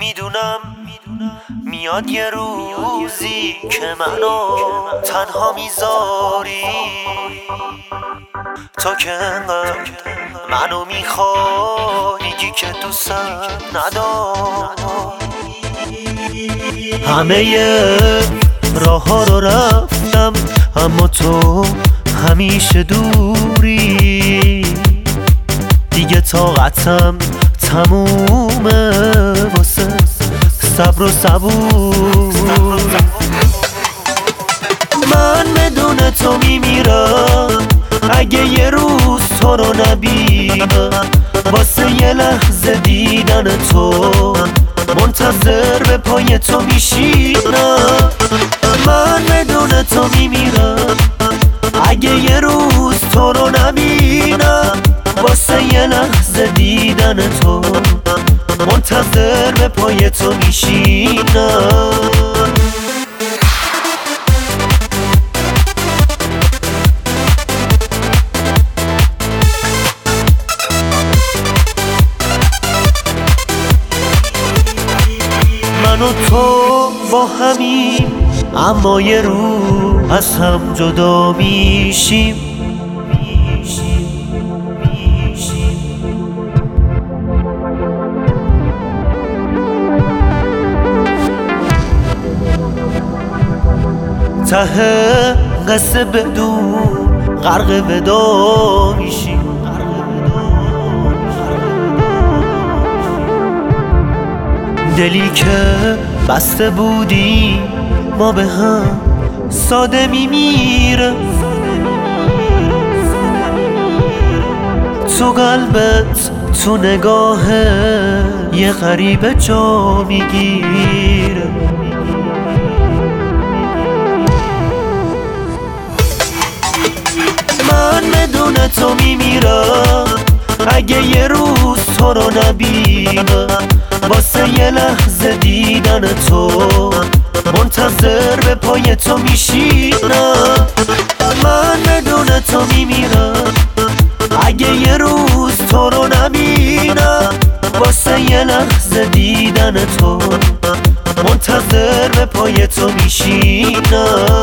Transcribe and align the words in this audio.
می‌دونم 0.00 0.58
میاد 1.64 2.10
یه 2.10 2.30
روزی 2.30 3.56
که 3.70 3.94
منو 3.98 4.56
تنها 5.02 5.52
می‌ذاری. 5.52 6.64
تو 8.78 8.94
که 8.94 9.18
منو 10.50 10.84
می‌خوای 10.84 12.22
میگی 12.22 12.50
که 12.56 12.66
دوستم 12.82 13.40
نداری. 13.74 14.80
همه 17.06 17.66
راه 18.74 19.04
ها 19.04 19.24
رو 19.24 19.40
رفتم 19.40 20.32
اما 20.76 21.08
تو 21.08 21.64
همیشه 22.28 22.82
دوری. 22.82 24.62
دیگه 25.90 26.20
طاقتم 26.20 27.18
تمومه 27.70 28.90
واسه 29.56 29.88
صبر 30.76 31.02
و 31.02 31.08
صبور. 31.08 32.80
من 35.14 35.44
بدون 35.56 35.96
تو 35.96 36.38
میمیرم. 36.38 37.68
اگه 38.10 38.46
یه 38.46 38.70
روز 38.70 39.20
تو 39.40 39.56
رو 39.56 39.74
نبینم 39.86 40.90
واسه 41.52 41.90
یه 42.02 42.12
لحظه 42.12 42.74
دیدن 42.74 43.56
تو 43.72 44.32
منتظر 45.00 45.78
به 45.78 45.98
پای 45.98 46.38
تو 46.38 46.60
میشینم. 46.60 48.10
من 48.86 49.22
بدون 49.30 49.82
تو 49.82 50.08
میمیرم. 50.18 50.96
اگه 51.84 52.10
یه 52.10 52.40
روز 52.40 52.94
تو 53.12 53.32
رو 53.32 53.50
نبینم 53.50 54.72
واسه 55.22 55.62
یه 55.62 55.86
لحظه 55.86 56.46
دیدن 56.46 57.16
تو. 57.40 57.60
منتظر 59.00 59.52
به 59.52 59.68
پای 59.68 60.10
تو 60.10 60.34
میشینم 60.46 61.20
من 75.84 76.02
و 76.02 76.12
تو 76.28 76.90
با 77.12 77.26
همیم 77.26 78.12
اما 78.56 79.00
یه 79.00 79.22
رو 79.22 80.12
از 80.12 80.36
هم 80.36 80.74
جدا 80.74 81.32
میشیم. 81.32 82.36
ته 94.50 95.34
قصه 95.68 96.04
بدون 96.04 96.74
غرق 97.42 97.82
ودا 97.88 98.94
میشیم 98.98 99.40
دلی 104.96 105.30
که 105.34 105.46
بسته 106.28 106.70
بودی 106.70 107.60
ما 108.18 108.32
به 108.32 108.44
هم 108.44 109.00
ساده 109.50 110.06
میمیره. 110.06 111.12
تو 115.18 115.32
قلبت 115.32 116.30
تو 116.64 116.76
نگاه 116.76 117.52
یه 118.52 118.72
غریب 118.72 119.32
جا 119.32 120.04
می‌گیره 120.08 120.89
بدون 128.50 128.68
تو 128.68 128.94
میمیرم. 128.94 130.04
اگه 130.66 131.02
یه 131.02 131.28
روز 131.28 131.78
تو 131.98 132.12
رو 132.12 132.30
نبینم 132.30 133.46
واسه 134.08 134.48
یه 134.58 134.70
لحظه 134.70 135.36
دیدن 135.36 136.14
تو 136.28 136.90
منتظر 137.54 138.36
به 138.36 138.54
پای 138.54 138.96
تو 138.96 139.18
میشینم. 139.18 140.66
من 141.44 141.82
بدون 141.86 142.26
تو 142.26 142.64
میمیرم. 142.74 143.54
اگه 144.46 144.76
یه 144.76 144.96
روز 144.96 145.56
تو 145.70 145.90
رو 145.90 146.06
نبینم 146.06 147.30
واسه 147.80 148.20
یه 148.20 148.44
لحظه 148.44 149.04
دیدن 149.04 149.86
تو 149.98 150.18
منتظر 151.24 152.08
به 152.08 152.26
پای 152.26 152.66
تو 152.66 152.90
میشینم. 152.92 154.39